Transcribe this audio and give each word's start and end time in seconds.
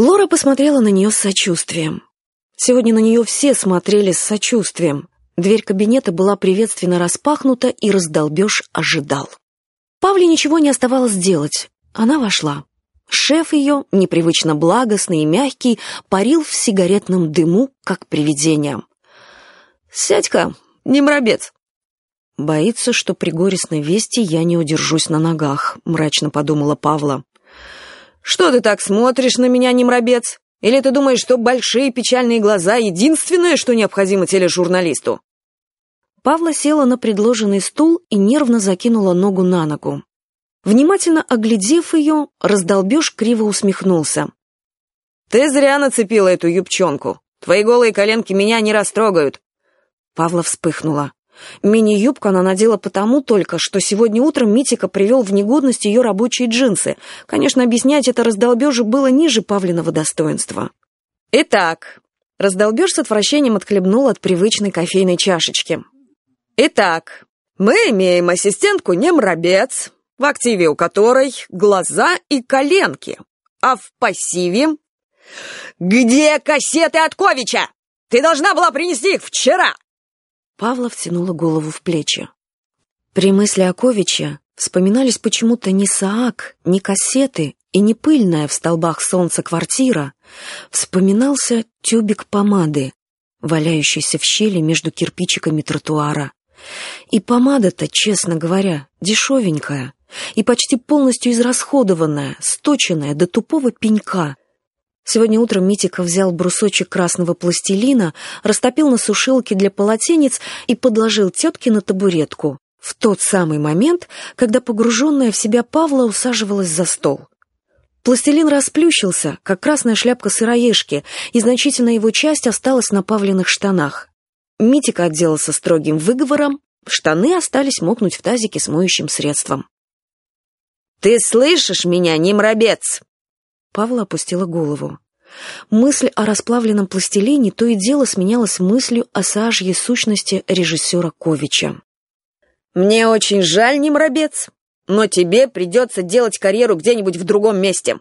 Лора 0.00 0.26
посмотрела 0.26 0.80
на 0.80 0.88
нее 0.88 1.10
с 1.10 1.16
сочувствием. 1.16 2.04
Сегодня 2.56 2.94
на 2.94 3.00
нее 3.00 3.22
все 3.22 3.52
смотрели 3.52 4.12
с 4.12 4.18
сочувствием. 4.18 5.10
Дверь 5.36 5.60
кабинета 5.60 6.10
была 6.10 6.36
приветственно 6.36 6.98
распахнута, 6.98 7.68
и 7.68 7.90
раздолбеж 7.90 8.62
ожидал. 8.72 9.28
Павле 10.00 10.26
ничего 10.26 10.58
не 10.58 10.70
оставалось 10.70 11.12
делать. 11.12 11.68
Она 11.92 12.18
вошла. 12.18 12.64
Шеф 13.10 13.52
ее, 13.52 13.84
непривычно 13.92 14.54
благостный 14.54 15.20
и 15.20 15.26
мягкий, 15.26 15.78
парил 16.08 16.42
в 16.44 16.50
сигаретном 16.50 17.30
дыму, 17.30 17.68
как 17.84 18.06
привидение. 18.06 18.80
«Сядь-ка, 19.92 20.54
не 20.86 21.02
мрабец!» 21.02 21.52
«Боится, 22.38 22.94
что 22.94 23.12
при 23.12 23.32
горестной 23.32 23.82
вести 23.82 24.22
я 24.22 24.44
не 24.44 24.56
удержусь 24.56 25.10
на 25.10 25.18
ногах»,— 25.18 25.76
мрачно 25.84 26.30
подумала 26.30 26.74
Павла. 26.74 27.22
«Что 28.32 28.52
ты 28.52 28.60
так 28.60 28.80
смотришь 28.80 29.38
на 29.38 29.46
меня, 29.46 29.72
не 29.72 29.84
мрабец? 29.84 30.38
Или 30.60 30.80
ты 30.80 30.92
думаешь, 30.92 31.18
что 31.18 31.36
большие 31.36 31.90
печальные 31.90 32.38
глаза— 32.38 32.76
единственное, 32.76 33.56
что 33.56 33.74
необходимо 33.74 34.24
тележурналисту?» 34.24 35.20
Павла 36.22 36.54
села 36.54 36.84
на 36.84 36.96
предложенный 36.96 37.60
стул 37.60 38.00
и 38.08 38.14
нервно 38.14 38.60
закинула 38.60 39.14
ногу 39.14 39.42
на 39.42 39.66
ногу. 39.66 40.04
Внимательно 40.62 41.24
оглядев 41.28 41.92
ее, 41.92 42.28
раздолбеж 42.40 43.12
криво 43.16 43.42
усмехнулся. 43.42 44.28
«Ты 45.28 45.50
зря 45.50 45.80
нацепила 45.80 46.28
эту 46.28 46.46
юбчонку. 46.46 47.20
Твои 47.40 47.64
голые 47.64 47.92
коленки 47.92 48.32
меня 48.32 48.60
не 48.60 48.72
растрогают». 48.72 49.40
Павла 50.14 50.44
вспыхнула. 50.44 51.12
Мини-юбку 51.62 52.28
она 52.28 52.42
надела 52.42 52.76
потому 52.76 53.22
только, 53.22 53.56
что 53.58 53.80
сегодня 53.80 54.22
утром 54.22 54.52
Митика 54.52 54.88
привел 54.88 55.22
в 55.22 55.32
негодность 55.32 55.84
ее 55.84 56.02
рабочие 56.02 56.48
джинсы. 56.48 56.96
Конечно, 57.26 57.62
объяснять 57.62 58.08
это 58.08 58.24
раздолбежу 58.24 58.84
было 58.84 59.08
ниже 59.08 59.42
Павлиного 59.42 59.92
достоинства. 59.92 60.70
«Итак...» 61.32 62.00
Раздолбеж 62.40 62.92
с 62.92 62.98
отвращением 62.98 63.56
отхлебнул 63.56 64.08
от 64.08 64.18
привычной 64.18 64.70
кофейной 64.70 65.18
чашечки. 65.18 65.84
«Итак, 66.56 67.26
мы 67.58 67.74
имеем 67.90 68.30
ассистентку 68.30 68.94
Немрабец, 68.94 69.92
в 70.16 70.24
активе 70.24 70.68
у 70.68 70.74
которой 70.74 71.34
глаза 71.50 72.16
и 72.30 72.42
коленки, 72.42 73.18
а 73.60 73.76
в 73.76 73.92
пассиве... 73.98 74.68
Где 75.78 76.38
кассеты 76.38 76.98
от 76.98 77.14
Ковича? 77.14 77.68
Ты 78.08 78.22
должна 78.22 78.54
была 78.54 78.70
принести 78.70 79.16
их 79.16 79.22
вчера!» 79.22 79.74
Павла 80.60 80.90
втянула 80.90 81.32
голову 81.32 81.70
в 81.70 81.80
плечи. 81.80 82.28
При 83.14 83.32
мысли 83.32 83.62
о 83.62 83.72
Ковиче 83.72 84.40
вспоминались 84.56 85.16
почему-то 85.16 85.72
не 85.72 85.86
Саак, 85.86 86.56
не 86.66 86.80
кассеты 86.80 87.54
и 87.72 87.78
не 87.78 87.94
пыльная 87.94 88.46
в 88.46 88.52
столбах 88.52 89.00
солнца 89.00 89.42
квартира. 89.42 90.12
Вспоминался 90.70 91.64
тюбик 91.80 92.26
помады, 92.26 92.92
валяющийся 93.40 94.18
в 94.18 94.22
щели 94.22 94.58
между 94.58 94.90
кирпичиками 94.90 95.62
тротуара. 95.62 96.32
И 97.10 97.20
помада-то, 97.20 97.88
честно 97.90 98.36
говоря, 98.36 98.86
дешевенькая 99.00 99.94
и 100.34 100.42
почти 100.42 100.76
полностью 100.76 101.32
израсходованная, 101.32 102.36
сточенная 102.38 103.14
до 103.14 103.26
тупого 103.26 103.72
пенька. 103.72 104.36
Сегодня 105.12 105.40
утром 105.40 105.66
Митика 105.66 106.04
взял 106.04 106.30
брусочек 106.30 106.88
красного 106.88 107.34
пластилина, 107.34 108.14
растопил 108.44 108.88
на 108.90 108.96
сушилке 108.96 109.56
для 109.56 109.68
полотенец 109.68 110.40
и 110.68 110.76
подложил 110.76 111.30
тетке 111.30 111.72
на 111.72 111.80
табуретку. 111.80 112.58
В 112.78 112.94
тот 112.94 113.20
самый 113.20 113.58
момент, 113.58 114.08
когда 114.36 114.60
погруженная 114.60 115.32
в 115.32 115.36
себя 115.36 115.64
Павла 115.64 116.04
усаживалась 116.04 116.68
за 116.68 116.84
стол. 116.84 117.26
Пластилин 118.04 118.46
расплющился, 118.46 119.38
как 119.42 119.58
красная 119.58 119.96
шляпка 119.96 120.30
сыроежки, 120.30 121.02
и 121.32 121.40
значительная 121.40 121.94
его 121.94 122.12
часть 122.12 122.46
осталась 122.46 122.90
на 122.90 123.02
Павлиных 123.02 123.48
штанах. 123.48 124.10
Митика 124.60 125.06
отделался 125.06 125.50
строгим 125.50 125.98
выговором, 125.98 126.60
штаны 126.86 127.34
остались 127.34 127.80
мокнуть 127.80 128.14
в 128.14 128.22
тазике 128.22 128.60
с 128.60 128.68
моющим 128.68 129.08
средством. 129.08 129.66
«Ты 131.00 131.18
слышишь 131.18 131.84
меня, 131.84 132.16
немрабец?» 132.16 133.00
Павла 133.72 134.02
опустила 134.02 134.46
голову. 134.46 134.98
Мысль 135.70 136.10
о 136.14 136.24
расплавленном 136.24 136.86
пластилине 136.86 137.50
то 137.50 137.64
и 137.66 137.74
дело 137.74 138.04
сменялась 138.04 138.60
мыслью 138.60 139.06
о 139.12 139.22
сажьей 139.22 139.74
сущности 139.74 140.44
режиссера 140.48 141.12
Ковича. 141.18 141.80
«Мне 142.74 143.08
очень 143.08 143.42
жаль, 143.42 143.80
немрабец, 143.80 144.48
но 144.86 145.06
тебе 145.06 145.48
придется 145.48 146.02
делать 146.02 146.38
карьеру 146.38 146.76
где-нибудь 146.76 147.16
в 147.16 147.24
другом 147.24 147.58
месте». 147.58 147.98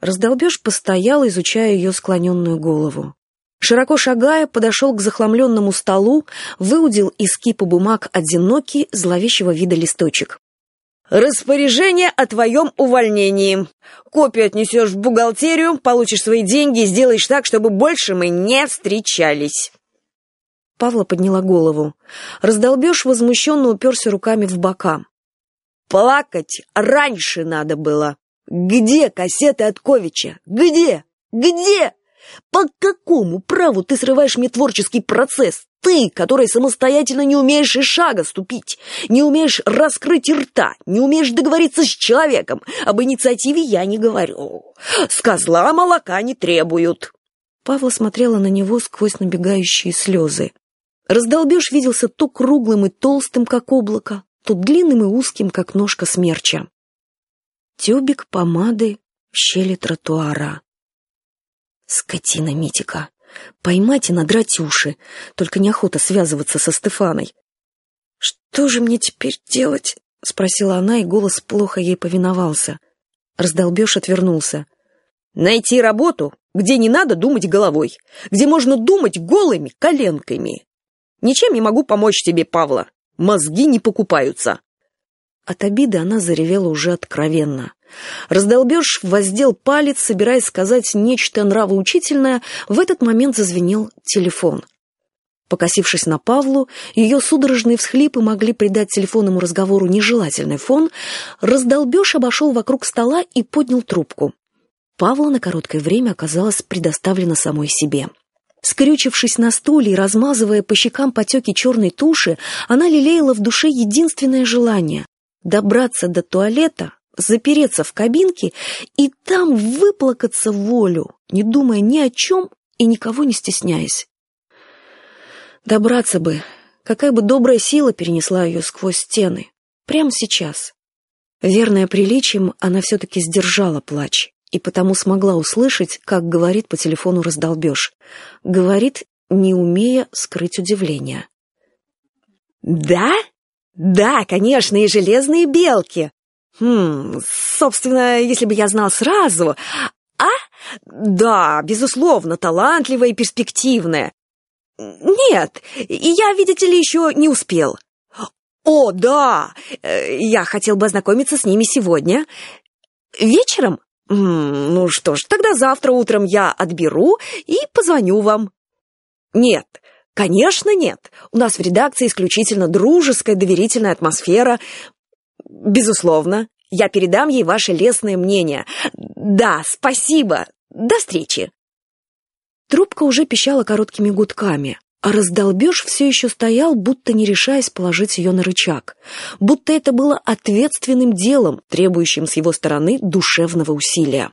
Раздолбеж 0.00 0.62
постоял, 0.62 1.26
изучая 1.26 1.72
ее 1.72 1.92
склоненную 1.92 2.58
голову. 2.58 3.14
Широко 3.58 3.96
шагая, 3.96 4.46
подошел 4.46 4.94
к 4.94 5.00
захламленному 5.00 5.72
столу, 5.72 6.24
выудил 6.58 7.08
из 7.18 7.36
кипа 7.36 7.64
бумаг 7.64 8.08
одинокий, 8.12 8.88
зловещего 8.92 9.52
вида 9.52 9.74
листочек. 9.74 10.38
«Распоряжение 11.10 12.10
о 12.14 12.26
твоем 12.26 12.72
увольнении. 12.76 13.66
Копию 14.10 14.46
отнесешь 14.46 14.90
в 14.90 14.96
бухгалтерию, 14.98 15.78
получишь 15.78 16.22
свои 16.22 16.42
деньги 16.42 16.80
и 16.80 16.86
сделаешь 16.86 17.26
так, 17.26 17.46
чтобы 17.46 17.70
больше 17.70 18.14
мы 18.14 18.28
не 18.28 18.66
встречались». 18.66 19.72
Павла 20.76 21.04
подняла 21.04 21.40
голову. 21.40 21.94
Раздолбеж 22.40 23.04
возмущенно 23.04 23.68
уперся 23.70 24.10
руками 24.10 24.46
в 24.46 24.58
бока. 24.58 25.04
«Плакать 25.88 26.62
раньше 26.74 27.44
надо 27.44 27.76
было. 27.76 28.16
Где 28.46 29.10
кассеты 29.10 29.64
от 29.64 29.80
Ковича? 29.80 30.38
Где? 30.46 31.04
Где?» 31.32 31.94
По 32.50 32.64
какому 32.78 33.40
праву 33.40 33.82
ты 33.82 33.96
срываешь 33.96 34.36
мне 34.36 34.48
творческий 34.48 35.00
процесс? 35.00 35.66
Ты, 35.80 36.10
который 36.10 36.48
самостоятельно 36.48 37.24
не 37.24 37.36
умеешь 37.36 37.76
и 37.76 37.82
шага 37.82 38.24
ступить, 38.24 38.78
не 39.08 39.22
умеешь 39.22 39.62
раскрыть 39.64 40.30
рта, 40.30 40.74
не 40.86 41.00
умеешь 41.00 41.30
договориться 41.30 41.84
с 41.84 41.88
человеком. 41.88 42.62
Об 42.84 43.00
инициативе 43.00 43.62
я 43.62 43.84
не 43.84 43.98
говорю. 43.98 44.74
С 45.08 45.20
козла 45.22 45.72
молока 45.72 46.20
не 46.22 46.34
требуют. 46.34 47.12
Павла 47.62 47.90
смотрела 47.90 48.38
на 48.38 48.48
него 48.48 48.80
сквозь 48.80 49.20
набегающие 49.20 49.92
слезы. 49.92 50.52
Раздолбеж 51.06 51.70
виделся 51.70 52.08
то 52.08 52.28
круглым 52.28 52.86
и 52.86 52.90
толстым, 52.90 53.46
как 53.46 53.72
облако, 53.72 54.24
то 54.44 54.54
длинным 54.54 55.02
и 55.02 55.06
узким, 55.06 55.50
как 55.50 55.74
ножка 55.74 56.06
смерча. 56.06 56.68
Тюбик 57.76 58.26
помады 58.28 58.98
в 59.30 59.36
щели 59.36 59.76
тротуара. 59.76 60.62
Скотина 61.86 62.54
Митика. 62.54 63.08
Поймать 63.62 64.10
и 64.10 64.12
надрать 64.12 64.58
уши. 64.60 64.96
Только 65.34 65.60
неохота 65.60 65.98
связываться 65.98 66.58
со 66.58 66.72
Стефаной. 66.72 67.34
«Что 68.18 68.68
же 68.68 68.80
мне 68.80 68.98
теперь 68.98 69.40
делать?»— 69.48 69.96
спросила 70.24 70.76
она, 70.76 70.98
и 70.98 71.04
голос 71.04 71.40
плохо 71.40 71.80
ей 71.80 71.96
повиновался. 71.96 72.78
Раздолбеж 73.36 73.96
отвернулся. 73.96 74.66
«Найти 75.34 75.80
работу, 75.80 76.34
где 76.54 76.76
не 76.76 76.88
надо 76.88 77.14
думать 77.14 77.48
головой, 77.48 77.96
где 78.30 78.46
можно 78.46 78.76
думать 78.76 79.18
голыми 79.18 79.72
коленками. 79.78 80.66
Ничем 81.20 81.54
не 81.54 81.60
могу 81.60 81.84
помочь 81.84 82.22
тебе, 82.24 82.44
Павла. 82.44 82.88
Мозги 83.16 83.66
не 83.66 83.78
покупаются». 83.78 84.60
От 85.44 85.64
обиды 85.64 85.98
она 85.98 86.18
заревела 86.18 86.68
уже 86.68 86.92
откровенно. 86.92 87.72
Раздолбеж 88.28 89.00
воздел 89.02 89.52
палец, 89.52 89.98
собираясь 89.98 90.44
сказать 90.44 90.90
нечто 90.94 91.44
нравоучительное, 91.44 92.42
в 92.68 92.78
этот 92.78 93.02
момент 93.02 93.36
зазвенел 93.36 93.90
телефон. 94.04 94.64
Покосившись 95.48 96.06
на 96.06 96.18
Павлу, 96.18 96.68
ее 96.94 97.20
судорожные 97.20 97.78
всхлипы 97.78 98.20
могли 98.20 98.52
придать 98.52 98.88
телефонному 98.88 99.40
разговору 99.40 99.86
нежелательный 99.86 100.58
фон, 100.58 100.90
раздолбеж 101.40 102.14
обошел 102.14 102.52
вокруг 102.52 102.84
стола 102.84 103.22
и 103.34 103.42
поднял 103.42 103.82
трубку. 103.82 104.34
Павла 104.98 105.30
на 105.30 105.40
короткое 105.40 105.80
время 105.80 106.10
оказалась 106.10 106.60
предоставлена 106.60 107.34
самой 107.34 107.68
себе. 107.68 108.08
Скрючившись 108.60 109.38
на 109.38 109.50
стуле 109.50 109.92
и 109.92 109.94
размазывая 109.94 110.62
по 110.62 110.74
щекам 110.74 111.12
потеки 111.12 111.54
черной 111.54 111.90
туши, 111.90 112.36
она 112.66 112.88
лелеяла 112.88 113.32
в 113.32 113.40
душе 113.40 113.68
единственное 113.68 114.44
желание— 114.44 115.06
добраться 115.44 116.08
до 116.08 116.22
туалета, 116.22 116.92
запереться 117.22 117.84
в 117.84 117.92
кабинке 117.92 118.52
и 118.96 119.10
там 119.24 119.56
выплакаться 119.56 120.52
волю, 120.52 121.16
не 121.30 121.42
думая 121.42 121.80
ни 121.80 121.98
о 121.98 122.10
чем 122.10 122.50
и 122.78 122.86
никого 122.86 123.24
не 123.24 123.32
стесняясь. 123.32 124.08
Добраться 125.64 126.20
бы, 126.20 126.42
какая 126.82 127.12
бы 127.12 127.22
добрая 127.22 127.58
сила 127.58 127.92
перенесла 127.92 128.44
ее 128.44 128.62
сквозь 128.62 128.98
стены, 128.98 129.50
прямо 129.86 130.10
сейчас. 130.12 130.72
Верная 131.42 131.86
приличием, 131.86 132.54
она 132.58 132.80
все-таки 132.80 133.20
сдержала 133.20 133.80
плач 133.80 134.30
и 134.50 134.58
потому 134.58 134.94
смогла 134.94 135.36
услышать, 135.36 136.00
как 136.04 136.24
говорит 136.24 136.68
по 136.68 136.76
телефону 136.76 137.22
раздолбеж. 137.22 137.92
Говорит, 138.42 139.04
не 139.30 139.54
умея 139.54 140.08
скрыть 140.12 140.58
удивление. 140.58 141.28
«Да? 142.62 143.12
Да, 143.74 144.24
конечно, 144.24 144.82
и 144.82 144.88
железные 144.88 145.46
белки. 145.46 146.10
Хм, 146.60 147.20
собственно, 147.26 148.20
если 148.20 148.44
бы 148.44 148.54
я 148.54 148.68
знал 148.68 148.90
сразу... 148.90 149.56
А? 150.20 150.26
Да, 150.84 151.62
безусловно, 151.62 152.36
талантливая 152.36 153.10
и 153.10 153.14
перспективная. 153.14 154.12
Нет, 154.78 155.62
я, 155.88 156.32
видите 156.34 156.66
ли, 156.66 156.78
еще 156.78 157.12
не 157.14 157.28
успел. 157.28 157.78
О, 158.64 158.92
да, 158.92 159.54
э, 159.82 160.18
я 160.18 160.44
хотел 160.44 160.76
бы 160.76 160.86
ознакомиться 160.86 161.36
с 161.36 161.44
ними 161.44 161.64
сегодня. 161.64 162.26
Вечером? 163.18 163.80
Ну 164.08 164.88
что 164.88 165.16
ж, 165.16 165.24
тогда 165.28 165.54
завтра 165.54 165.92
утром 165.92 166.24
я 166.24 166.50
отберу 166.50 167.18
и 167.46 167.58
позвоню 167.72 168.20
вам. 168.20 168.50
Нет, 169.34 169.66
конечно 170.14 170.74
нет. 170.74 171.10
У 171.30 171.38
нас 171.38 171.58
в 171.58 171.60
редакции 171.60 172.06
исключительно 172.06 172.68
дружеская, 172.68 173.36
доверительная 173.36 173.92
атмосфера. 173.92 174.58
Безусловно, 175.48 176.48
я 176.70 176.88
передам 176.88 177.28
ей 177.28 177.42
ваше 177.42 177.72
лестное 177.72 178.16
мнение. 178.16 178.66
Да, 178.94 179.62
спасибо. 179.64 180.46
До 180.70 180.98
встречи. 180.98 181.50
Трубка 182.68 183.04
уже 183.04 183.24
пищала 183.24 183.64
короткими 183.64 184.10
гудками, 184.10 184.78
а 185.00 185.12
раздолбеж 185.12 185.84
все 185.86 186.06
еще 186.06 186.28
стоял, 186.28 186.74
будто 186.74 187.14
не 187.14 187.24
решаясь 187.24 187.70
положить 187.70 188.18
ее 188.18 188.32
на 188.32 188.42
рычаг, 188.42 188.96
будто 189.40 189.72
это 189.72 189.92
было 189.92 190.20
ответственным 190.22 191.14
делом, 191.14 191.62
требующим 191.68 192.26
с 192.26 192.34
его 192.34 192.52
стороны 192.52 192.98
душевного 193.00 193.72
усилия. 193.72 194.32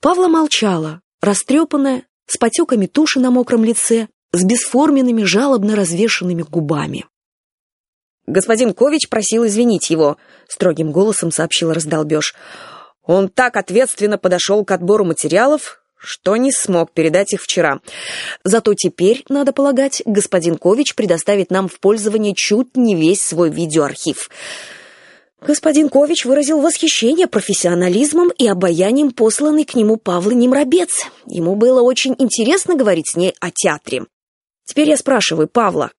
Павла 0.00 0.28
молчала, 0.28 1.02
растрепанная, 1.20 2.04
с 2.26 2.38
потеками 2.38 2.86
туши 2.86 3.20
на 3.20 3.30
мокром 3.30 3.64
лице, 3.64 4.08
с 4.32 4.42
бесформенными, 4.42 5.24
жалобно 5.24 5.76
развешенными 5.76 6.42
губами. 6.42 7.04
«Господин 8.26 8.74
Кович 8.74 9.08
просил 9.08 9.46
извинить 9.46 9.90
его»,— 9.90 10.16
строгим 10.48 10.90
голосом 10.90 11.30
сообщил 11.30 11.72
раздолбеж. 11.72 12.34
«Он 13.04 13.28
так 13.28 13.56
ответственно 13.56 14.18
подошел 14.18 14.64
к 14.64 14.70
отбору 14.72 15.04
материалов, 15.04 15.82
что 15.96 16.36
не 16.36 16.52
смог 16.52 16.92
передать 16.92 17.32
их 17.32 17.42
вчера. 17.42 17.80
Зато 18.44 18.74
теперь, 18.74 19.24
надо 19.28 19.52
полагать, 19.52 20.02
господин 20.04 20.56
Кович 20.56 20.94
предоставит 20.94 21.50
нам 21.50 21.68
в 21.68 21.78
пользование 21.78 22.34
чуть 22.34 22.76
не 22.76 22.94
весь 22.94 23.22
свой 23.22 23.50
видеоархив. 23.50 24.28
Господин 25.40 25.88
Кович 25.88 26.24
выразил 26.24 26.60
восхищение 26.60 27.28
профессионализмом 27.28 28.30
и 28.30 28.48
обаянием 28.48 29.12
посланной 29.12 29.64
к 29.64 29.74
нему 29.74 29.96
Павлы 29.96 30.34
Немробец. 30.34 31.04
Ему 31.26 31.54
было 31.54 31.82
очень 31.82 32.16
интересно 32.18 32.74
говорить 32.74 33.10
с 33.10 33.16
ней 33.16 33.34
о 33.40 33.50
театре. 33.50 34.06
Теперь 34.64 34.88
я 34.88 34.96
спрашиваю 34.96 35.46
Павла, 35.46 35.92